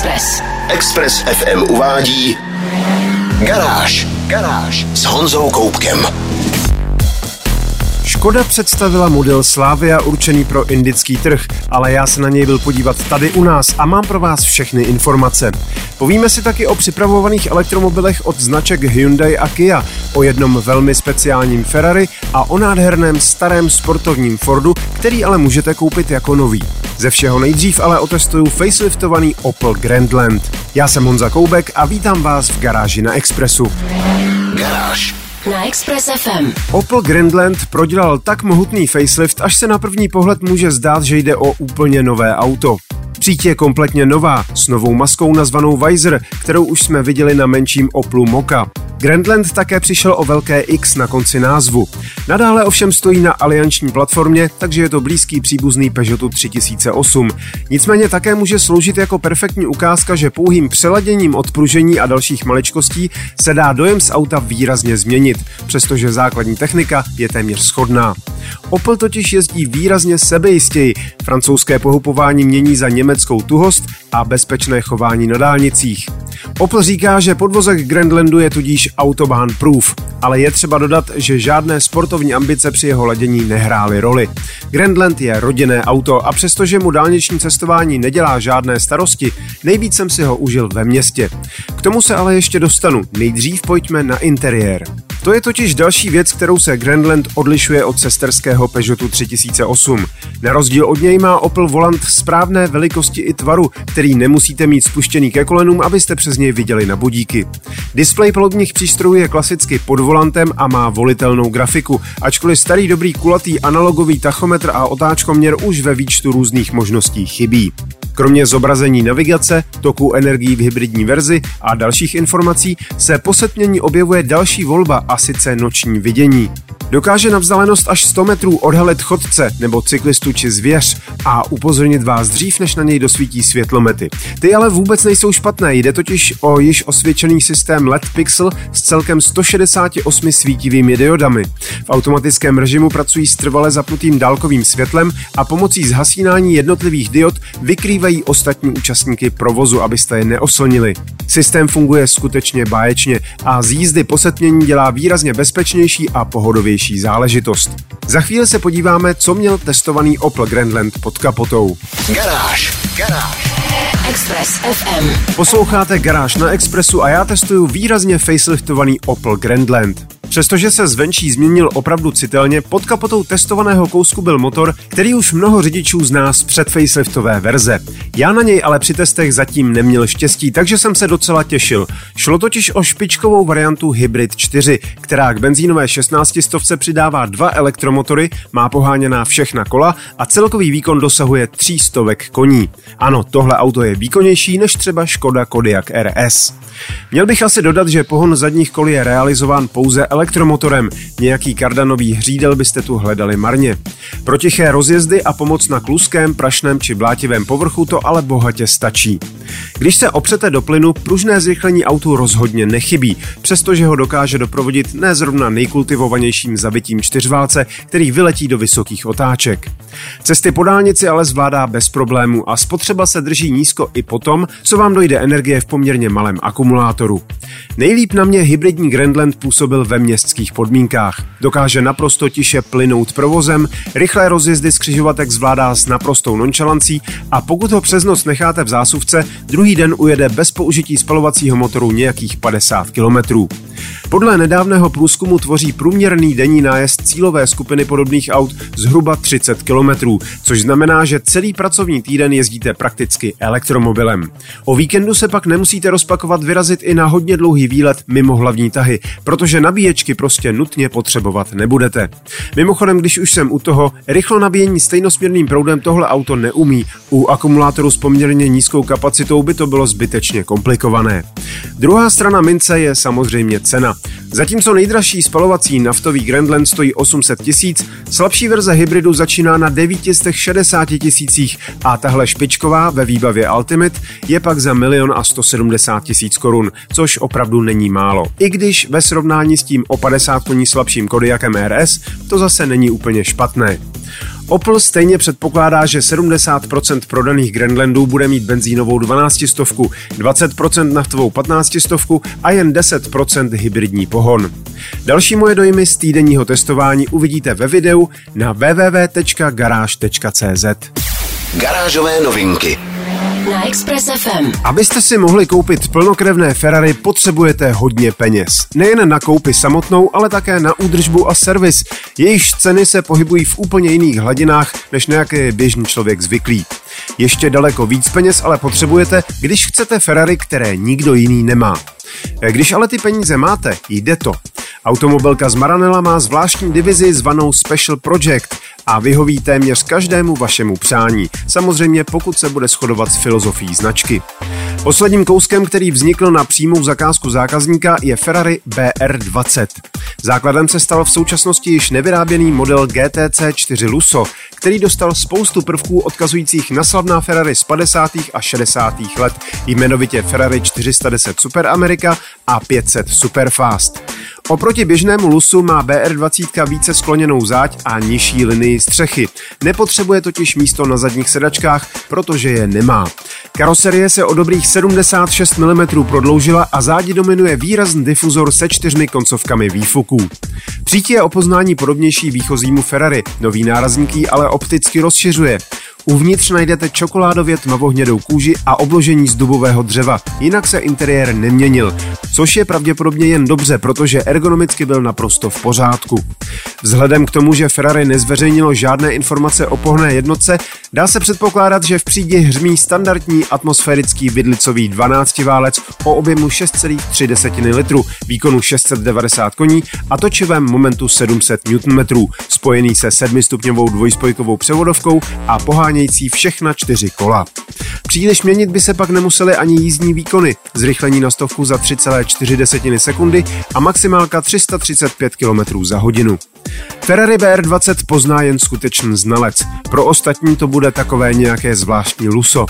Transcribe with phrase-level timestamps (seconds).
[0.00, 0.42] Express.
[0.68, 2.36] Express FM uvádí
[3.38, 4.06] Garáž.
[4.26, 6.06] Garáž s Honzou Koupkem.
[8.04, 11.40] Škoda představila model Slavia určený pro indický trh,
[11.70, 14.82] ale já se na něj byl podívat tady u nás a mám pro vás všechny
[14.82, 15.52] informace.
[15.98, 21.64] Povíme si taky o připravovaných elektromobilech od značek Hyundai a Kia, o jednom velmi speciálním
[21.64, 26.62] Ferrari a o nádherném starém sportovním Fordu, který ale můžete koupit jako nový.
[27.00, 30.56] Ze všeho nejdřív ale otestuju faceliftovaný Opel Grandland.
[30.74, 33.72] Já jsem Honza Koubek a vítám vás v garáži na Expressu.
[34.54, 35.14] Garáž.
[35.50, 36.52] Na Express FM.
[36.72, 41.36] Opel Grandland prodělal tak mohutný facelift, až se na první pohled může zdát, že jde
[41.36, 42.76] o úplně nové auto.
[43.18, 47.88] Příď je kompletně nová, s novou maskou nazvanou Visor, kterou už jsme viděli na menším
[47.92, 48.70] Oplu Moka.
[49.00, 51.88] Grandland také přišel o velké X na konci názvu.
[52.28, 57.28] Nadále ovšem stojí na alianční platformě, takže je to blízký příbuzný Peugeotu 3008.
[57.70, 63.10] Nicméně také může sloužit jako perfektní ukázka, že pouhým přeladěním odpružení a dalších maličkostí
[63.42, 68.14] se dá dojem z auta výrazně změnit, přestože základní technika je téměř schodná.
[68.70, 75.38] Opel totiž jezdí výrazně sebejistěji, francouzské pohupování mění za německou tuhost a bezpečné chování na
[75.38, 76.06] dálnicích.
[76.58, 81.80] Opel říká, že podvozek Grandlandu je tudíž autobahn proof, ale je třeba dodat, že žádné
[81.80, 84.28] sportovní ambice při jeho ladění nehrály roli.
[84.70, 89.32] Grandland je rodinné auto a přestože mu dálniční cestování nedělá žádné starosti,
[89.64, 91.30] nejvíc jsem si ho užil ve městě.
[91.76, 95.09] K tomu se ale ještě dostanu, nejdřív pojďme na interiér.
[95.22, 100.06] To je totiž další věc, kterou se Grandland odlišuje od sesterského Peugeotu 3008.
[100.42, 105.30] Na rozdíl od něj má Opel volant správné velikosti i tvaru, který nemusíte mít spuštěný
[105.30, 107.46] ke kolenům, abyste přes něj viděli na budíky.
[107.94, 113.60] Displej palubních přístrojů je klasicky pod volantem a má volitelnou grafiku, ačkoliv starý dobrý kulatý
[113.60, 117.72] analogový tachometr a otáčkoměr už ve výčtu různých možností chybí.
[118.20, 124.22] Kromě zobrazení navigace, toku energií v hybridní verzi a dalších informací se po setmění objevuje
[124.22, 126.50] další volba a sice noční vidění.
[126.90, 132.28] Dokáže na vzdálenost až 100 metrů odhalit chodce nebo cyklistu či zvěř a upozornit vás
[132.28, 134.08] dřív, než na něj dosvítí světlomety.
[134.40, 139.20] Ty ale vůbec nejsou špatné, jde totiž o již osvědčený systém LED Pixel s celkem
[139.20, 141.44] 168 svítivými diodami.
[141.86, 148.09] V automatickém režimu pracují s trvale zapnutým dálkovým světlem a pomocí zhasínání jednotlivých diod vykrývají
[148.24, 150.94] ostatní účastníky provozu, abyste je neoslnili.
[151.28, 157.70] Systém funguje skutečně báječně a z jízdy po setmění dělá výrazně bezpečnější a pohodovější záležitost.
[158.06, 161.76] Za chvíli se podíváme, co měl testovaný Opel Grandland pod kapotou.
[162.14, 162.78] Garáž.
[162.96, 163.50] Garáž.
[164.08, 165.34] Express FM.
[165.36, 170.09] Posloucháte Garáž na Expressu a já testuju výrazně faceliftovaný Opel Grandland.
[170.30, 175.62] Přestože se zvenčí změnil opravdu citelně, pod kapotou testovaného kousku byl motor, který už mnoho
[175.62, 177.78] řidičů zná z předfaceliftové verze.
[178.16, 181.86] Já na něj ale při testech zatím neměl štěstí, takže jsem se docela těšil.
[182.16, 188.30] Šlo totiž o špičkovou variantu Hybrid 4, která k benzínové 16 stovce přidává dva elektromotory,
[188.52, 192.00] má poháněná všechna kola a celkový výkon dosahuje 300
[192.32, 192.68] koní.
[192.98, 196.52] Ano, tohle auto je výkonnější než třeba Škoda Kodiaq RS.
[197.12, 200.88] Měl bych asi dodat, že pohon zadních kol je realizován pouze elektromotorem.
[201.20, 203.76] Nějaký kardanový hřídel byste tu hledali marně.
[204.24, 209.18] Pro tiché rozjezdy a pomoc na kluském, prašném či blátivém povrchu to ale bohatě stačí.
[209.78, 215.14] Když se opřete do plynu, pružné zrychlení autu rozhodně nechybí, přestože ho dokáže doprovodit ne
[215.14, 219.70] zrovna nejkultivovanějším zabitím čtyřválce, který vyletí do vysokých otáček.
[220.22, 224.76] Cesty po dálnici ale zvládá bez problému a spotřeba se drží nízko i potom, co
[224.76, 227.22] vám dojde energie v poměrně malém akumulátoru.
[227.76, 231.24] Nejlíp na mě hybridní Grandland působil ve městských podmínkách.
[231.40, 237.72] Dokáže naprosto tiše plynout provozem, rychlé rozjezdy z křižovatek zvládá s naprostou nonchalancí a pokud
[237.72, 242.90] ho přes noc necháte v zásuvce, druhý den ujede bez použití spalovacího motoru nějakých 50
[242.90, 243.48] kilometrů.
[244.08, 250.60] Podle nedávného průzkumu tvoří průměrný denní nájezd cílové skupiny podobných aut zhruba 30 km, což
[250.60, 254.24] znamená, že celý pracovní týden jezdíte prakticky elektromobilem.
[254.64, 259.00] O víkendu se pak nemusíte rozpakovat vyrazit i na hodně dlouhý výlet mimo hlavní tahy,
[259.24, 259.60] protože
[260.00, 262.08] nabíječky prostě nutně potřebovat nebudete.
[262.56, 266.86] Mimochodem, když už jsem u toho, rychlo nabíjení stejnosměrným proudem tohle auto neumí.
[267.10, 271.22] U akumulátoru s poměrně nízkou kapacitou by to bylo zbytečně komplikované.
[271.78, 273.94] Druhá strana mince je samozřejmě cena.
[274.32, 281.58] Zatímco nejdražší spalovací naftový Grandland stojí 800 tisíc, slabší verze hybridu začíná na 960 tisících
[281.84, 287.18] a tahle špičková ve výbavě Ultimate je pak za milion a 170 tisíc korun, což
[287.18, 288.24] opravdu není málo.
[288.38, 292.90] I když ve srovnání s tím o 50 koní slabším Kodiakem RS to zase není
[292.90, 293.78] úplně špatné.
[294.48, 301.80] Opel stejně předpokládá, že 70% prodaných Grandlandů bude mít benzínovou 12 stovku, 20% naftovou 15
[301.80, 304.50] stovku a jen 10% hybridní pohon.
[305.04, 309.44] Další moje dojmy z týdenního testování uvidíte ve videu na www.garage.cz.
[311.56, 312.78] Garážové novinky
[313.44, 314.52] na Express FM.
[314.64, 318.66] Abyste si mohli koupit plnokrevné Ferrari, potřebujete hodně peněz.
[318.74, 321.84] Nejen na koupi samotnou, ale také na údržbu a servis.
[322.18, 326.66] Jejichž ceny se pohybují v úplně jiných hladinách, než je běžný člověk zvyklý.
[327.18, 331.74] Ještě daleko víc peněz ale potřebujete, když chcete Ferrari, které nikdo jiný nemá.
[332.50, 334.32] Když ale ty peníze máte, jde to.
[334.84, 338.59] Automobilka z Maranela má zvláštní divizi zvanou Special Project
[338.90, 341.30] a vyhoví téměř každému vašemu přání.
[341.46, 344.22] Samozřejmě pokud se bude shodovat s filozofií značky.
[344.82, 349.66] Posledním kouskem, který vznikl na přímou zakázku zákazníka, je Ferrari BR20.
[350.22, 354.24] Základem se stal v současnosti již nevyráběný model GTC 4 Lusso,
[354.54, 358.12] který dostal spoustu prvků odkazujících na slavná Ferrari z 50.
[358.34, 358.94] a 60.
[359.18, 359.32] let,
[359.66, 364.02] jmenovitě Ferrari 410 Super America a 500 Superfast.
[364.48, 369.28] Oproti běžnému Lusu má BR20 více skloněnou záď a nižší linii střechy.
[369.64, 373.06] Nepotřebuje totiž místo na zadních sedačkách, protože je nemá.
[373.52, 379.68] Karoserie se o dobrých 76 mm prodloužila a zádi dominuje výrazný difuzor se čtyřmi koncovkami
[379.68, 380.18] výfuků.
[380.84, 385.58] Přítí je o poznání podobnější výchozímu Ferrari, nový nárazník ale opticky rozšiřuje.
[386.10, 391.96] Uvnitř najdete čokoládově tmavohnědou kůži a obložení z dubového dřeva, jinak se interiér neměnil,
[392.34, 396.16] což je pravděpodobně jen dobře, protože ergonomicky byl naprosto v pořádku.
[396.82, 400.58] Vzhledem k tomu, že Ferrari nezveřejnilo žádné informace o pohné jednotce,
[400.92, 407.74] dá se předpokládat, že v přídi hřmí standardní atmosférický vidlicový 12 válec o objemu 6,3
[407.74, 415.58] litru, výkonu 690 koní a točivém momentu 700 Nm, spojený se 7-stupňovou dvojspojkovou převodovkou a
[416.00, 417.44] pohánějící všechna čtyři kola.
[418.08, 423.44] Příliš měnit by se pak nemusely ani jízdní výkony, zrychlení na stovku za 3,4 sekundy
[423.74, 426.38] a maximálka 335 km za hodinu.
[427.00, 432.66] Ferrari BR20 pozná jen skutečný znalec, pro ostatní to bude takové nějaké zvláštní luso.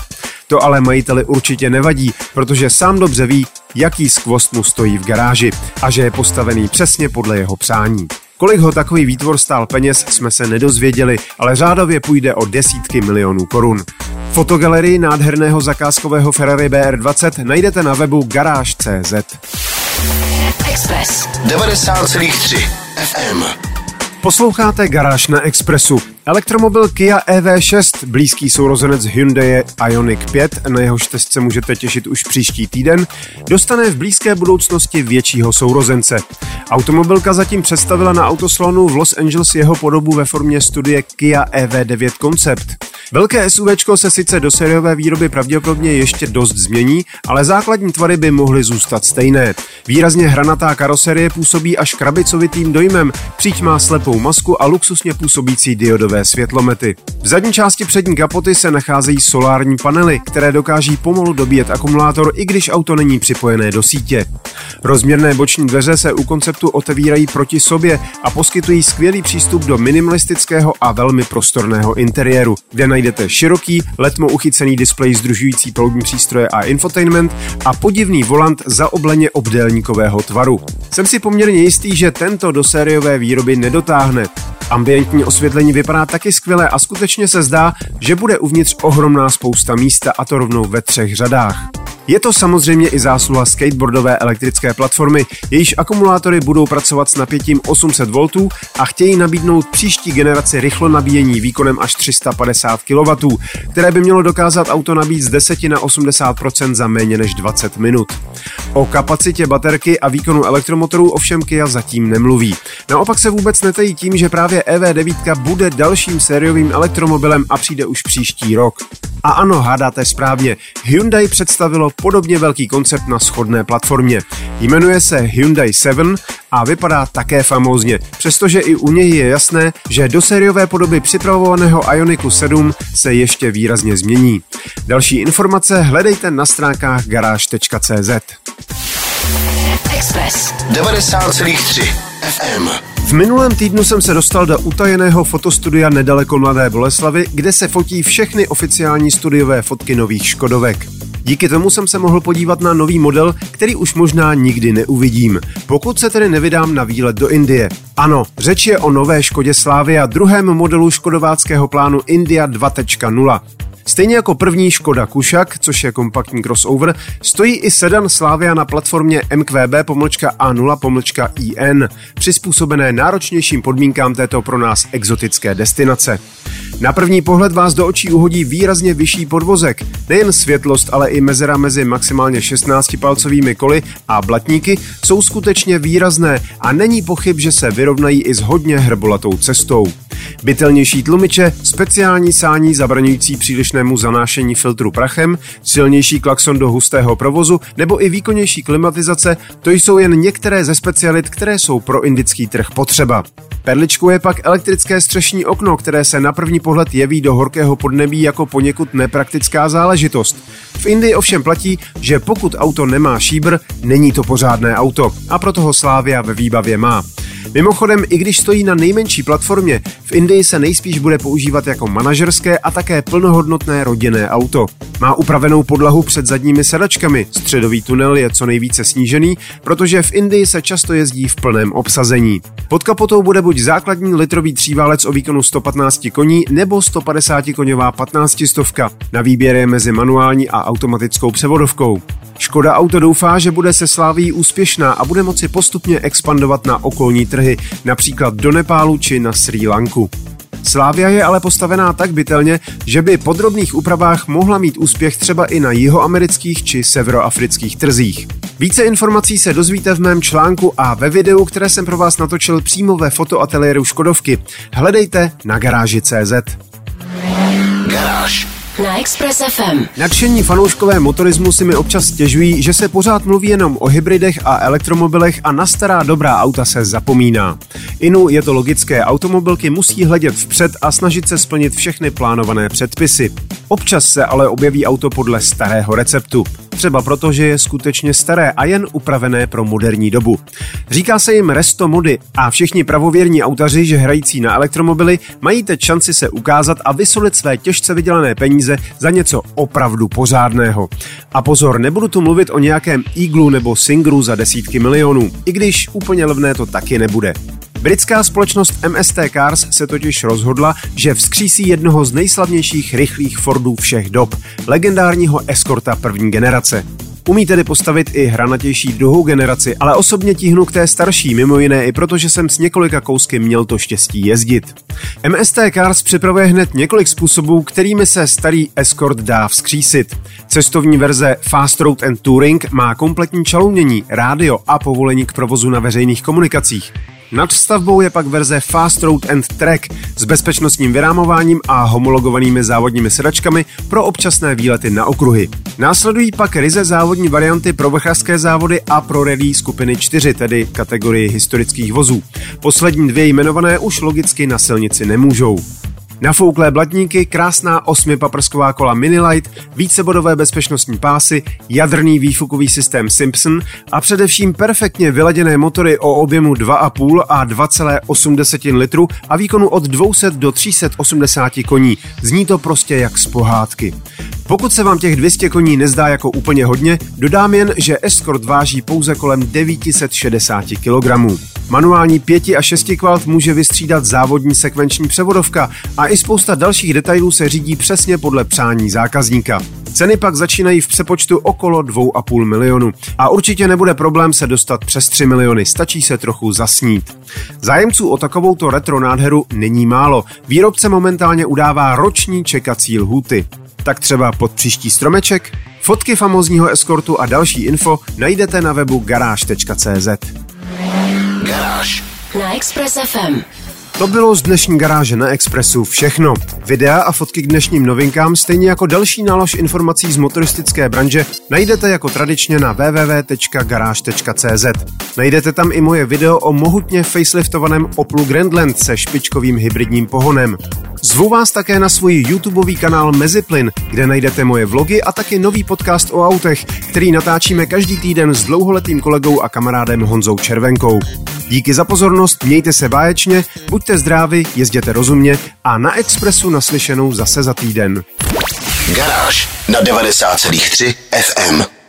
[0.47, 5.51] To ale majiteli určitě nevadí, protože sám dobře ví, jaký skvost mu stojí v garáži
[5.81, 8.07] a že je postavený přesně podle jeho přání.
[8.41, 13.45] Kolik ho takový výtvor stál peněz, jsme se nedozvěděli, ale řádově půjde o desítky milionů
[13.45, 13.83] korun.
[14.31, 19.13] Fotogalerii nádherného zakázkového Ferrari BR20 najdete na webu garáž.cz.
[20.71, 22.57] Express 90,3
[22.95, 23.70] FM.
[24.21, 25.99] Posloucháte Garáž na Expressu.
[26.25, 32.67] Elektromobil Kia EV6, blízký sourozenec Hyundai Ioniq 5, na jehož test můžete těšit už příští
[32.67, 33.07] týden,
[33.49, 36.17] dostane v blízké budoucnosti většího sourozence.
[36.69, 42.11] Automobilka zatím představila na autoslonu v Los Angeles jeho podobu ve formě studie Kia EV9
[42.21, 42.90] Concept.
[43.13, 48.31] Velké SUV se sice do sériové výroby pravděpodobně ještě dost změní, ale základní tvary by
[48.31, 49.53] mohly zůstat stejné.
[49.87, 56.25] Výrazně hranatá karoserie působí až krabicovitým dojmem, příď má slepou masku a luxusně působící diodové
[56.25, 56.95] světlomety.
[57.21, 62.45] V zadní části přední kapoty se nacházejí solární panely, které dokáží pomalu dobíjet akumulátor, i
[62.45, 64.25] když auto není připojené do sítě.
[64.83, 70.73] Rozměrné boční dveře se u konceptu otevírají proti sobě a poskytují skvělý přístup do minimalistického
[70.81, 77.35] a velmi prostorného interiéru, kde najdete široký, letmo uchycený displej združující palubní přístroje a infotainment
[77.65, 80.59] a podivný volant za obleně obdélníkového tvaru.
[80.91, 84.25] Jsem si poměrně jistý, že tento do sériové výroby nedotáhne.
[84.69, 90.13] Ambientní osvětlení vypadá taky skvěle a skutečně se zdá, že bude uvnitř ohromná spousta místa
[90.17, 91.69] a to rovnou ve třech řadách.
[92.07, 98.09] Je to samozřejmě i zásluha skateboardové elektrické platformy, jejíž akumulátory budou pracovat s napětím 800
[98.09, 98.27] V
[98.79, 103.27] a chtějí nabídnout příští generaci rychlo nabíjení výkonem až 350 kW,
[103.71, 108.07] které by mělo dokázat auto nabít z 10 na 80% za méně než 20 minut.
[108.73, 112.55] O kapacitě baterky a výkonu elektromotorů ovšem Kia zatím nemluví.
[112.89, 118.01] Naopak se vůbec netejí tím, že právě EV9 bude dalším sériovým elektromobilem a přijde už
[118.01, 118.75] příští rok.
[119.23, 124.21] A ano, hádáte správně, Hyundai představilo podobně velký koncept na schodné platformě.
[124.59, 126.15] Jmenuje se Hyundai 7
[126.51, 131.93] a vypadá také famózně, přestože i u něj je jasné, že do sériové podoby připravovaného
[131.93, 134.41] Ioniku 7 se ještě výrazně změní.
[134.87, 138.09] Další informace hledejte na stránkách garáž.cz.
[139.97, 141.83] Express 90,3
[142.21, 142.67] FM.
[143.07, 148.03] V minulém týdnu jsem se dostal do utajeného fotostudia nedaleko Mladé Boleslavy, kde se fotí
[148.03, 150.87] všechny oficiální studiové fotky nových Škodovek.
[151.23, 155.99] Díky tomu jsem se mohl podívat na nový model, který už možná nikdy neuvidím, pokud
[155.99, 157.69] se tedy nevydám na výlet do Indie.
[157.97, 163.39] Ano, řeč je o nové Škodě Slávia, druhém modelu škodováckého plánu India 2.0.
[163.91, 169.21] Stejně jako první Škoda Kušak, což je kompaktní crossover, stojí i sedan Slavia na platformě
[169.35, 176.19] MQB-A0-IN, přizpůsobené náročnějším podmínkám této pro nás exotické destinace.
[176.79, 179.83] Na první pohled vás do očí uhodí výrazně vyšší podvozek.
[180.09, 186.71] Nejen světlost, ale i mezera mezi maximálně 16-palcovými koly a blatníky jsou skutečně výrazné a
[186.71, 189.87] není pochyb, že se vyrovnají i s hodně hrbolatou cestou.
[190.43, 198.05] Bytelnější tlumiče, speciální sání zabraňující přílišnému zanášení filtru prachem, silnější klakson do hustého provozu nebo
[198.05, 203.23] i výkonnější klimatizace, to jsou jen některé ze specialit, které jsou pro indický trh potřeba.
[203.63, 208.21] Perličkou je pak elektrické střešní okno, které se na první pohled jeví do horkého podnebí
[208.21, 210.37] jako poněkud nepraktická záležitost.
[210.77, 215.61] V Indii ovšem platí, že pokud auto nemá šíbr, není to pořádné auto a proto
[215.61, 217.03] ho Slávia ve výbavě má.
[217.53, 222.57] Mimochodem, i když stojí na nejmenší platformě, v Indii se nejspíš bude používat jako manažerské
[222.57, 224.65] a také plnohodnotné rodinné auto.
[225.01, 230.45] Má upravenou podlahu před zadními sedačkami, středový tunel je co nejvíce snížený, protože v Indii
[230.45, 232.41] se často jezdí v plném obsazení.
[232.69, 238.43] Pod kapotou bude buď základní litrový tříválec o výkonu 115 koní nebo 150 koňová 15
[238.45, 238.89] stovka.
[239.13, 242.01] Na výběr je mezi manuální a automatickou převodovkou.
[242.41, 247.25] Škoda Auto doufá, že bude se sláví úspěšná a bude moci postupně expandovat na okolní
[247.25, 250.09] trhy, například do Nepálu či na Sri Lanku.
[250.63, 255.45] Slávia je ale postavená tak bytelně, že by po drobných úpravách mohla mít úspěch třeba
[255.45, 258.27] i na jihoamerických či severoafrických trzích.
[258.59, 262.61] Více informací se dozvíte v mém článku a ve videu, které jsem pro vás natočil
[262.61, 264.43] přímo ve fotoateliéru Škodovky.
[264.73, 266.33] Hledejte na garáži.cz.
[267.87, 269.85] Garáž na Express FM.
[269.97, 274.59] Nadšení fanouškové motorismu si mi občas stěžují, že se pořád mluví jenom o hybridech a
[274.59, 277.59] elektromobilech a na stará dobrá auta se zapomíná.
[277.99, 283.33] Inu je to logické, automobilky musí hledět vpřed a snažit se splnit všechny plánované předpisy.
[283.67, 286.43] Občas se ale objeví auto podle starého receptu
[286.81, 290.39] třeba proto, že je skutečně staré a jen upravené pro moderní dobu.
[290.89, 295.81] Říká se jim resto mody a všichni pravověrní autaři, že hrající na elektromobily, mají teď
[295.81, 298.60] šanci se ukázat a vysolit své těžce vydělané peníze
[298.99, 300.89] za něco opravdu pořádného.
[301.33, 305.89] A pozor, nebudu tu mluvit o nějakém Eaglu nebo Singru za desítky milionů, i když
[305.93, 307.33] úplně levné to taky nebude.
[307.81, 314.09] Britská společnost MST Cars se totiž rozhodla, že vzkřísí jednoho z nejslavnějších rychlých Fordů všech
[314.09, 314.35] dob,
[314.67, 316.85] legendárního Escorta první generace.
[317.29, 321.85] Umí tedy postavit i hranatější druhou generaci, ale osobně tíhnu k té starší, mimo jiné
[321.85, 324.75] i proto, že jsem s několika kousky měl to štěstí jezdit.
[325.29, 330.15] MST Cars připravuje hned několik způsobů, kterými se starý Escort dá vzkřísit.
[330.47, 335.79] Cestovní verze Fast Road and Touring má kompletní čalounění, rádio a povolení k provozu na
[335.79, 336.93] veřejných komunikacích.
[337.31, 343.11] Nad stavbou je pak verze Fast Road and Track s bezpečnostním vyrámováním a homologovanými závodními
[343.11, 345.49] sedačkami pro občasné výlety na okruhy.
[345.77, 351.29] Následují pak ryze závodní varianty pro vrchařské závody a pro rally skupiny 4, tedy kategorii
[351.29, 352.23] historických vozů.
[352.59, 355.59] Poslední dvě jmenované už logicky na silnici nemůžou.
[356.23, 363.61] Nafouklé blatníky, krásná osmipaprsková kola Minilight, vícebodové bezpečnostní pásy, jadrný výfukový systém Simpson
[363.91, 370.31] a především perfektně vyladěné motory o objemu 2,5 a 2,8 litru a výkonu od 200
[370.31, 371.97] do 380 koní.
[372.21, 373.93] Zní to prostě jak z pohádky.
[374.47, 378.81] Pokud se vám těch 200 koní nezdá jako úplně hodně, dodám jen, že Escort váží
[378.81, 381.37] pouze kolem 960 kg.
[381.69, 387.31] Manuální 5 a 6 kvalt může vystřídat závodní sekvenční převodovka a i spousta dalších detailů
[387.31, 389.61] se řídí přesně podle přání zákazníka.
[389.93, 392.91] Ceny pak začínají v přepočtu okolo 2,5 milionu.
[393.17, 397.17] A určitě nebude problém se dostat přes 3 miliony, stačí se trochu zasnít.
[397.61, 400.23] Zájemců o takovouto retro nádheru není málo.
[400.47, 403.45] Výrobce momentálně udává roční čekací lhuty.
[403.83, 405.57] Tak třeba pod příští stromeček?
[405.81, 410.07] Fotky famozního eskortu a další info najdete na webu garáž.cz.
[411.43, 412.03] Garáž
[412.39, 413.41] Na Express FM.
[414.01, 416.33] To bylo z dnešní garáže na Expressu všechno.
[416.65, 421.89] Videa a fotky k dnešním novinkám, stejně jako další nálož informací z motoristické branže, najdete
[421.89, 424.65] jako tradičně na www.garage.cz.
[425.17, 430.57] Najdete tam i moje video o mohutně faceliftovaném Oplu Grandland se špičkovým hybridním pohonem.
[431.01, 435.63] Zvu vás také na svůj YouTubeový kanál Meziplyn, kde najdete moje vlogy a taky nový
[435.63, 440.99] podcast o autech, který natáčíme každý týden s dlouholetým kolegou a kamarádem Honzou Červenkou.
[441.51, 447.43] Díky za pozornost, mějte se báječně, buďte zdraví, jezděte rozumně a na Expressu naslyšenou zase
[447.43, 448.03] za týden.
[448.95, 451.80] Garáž na 90,3 FM.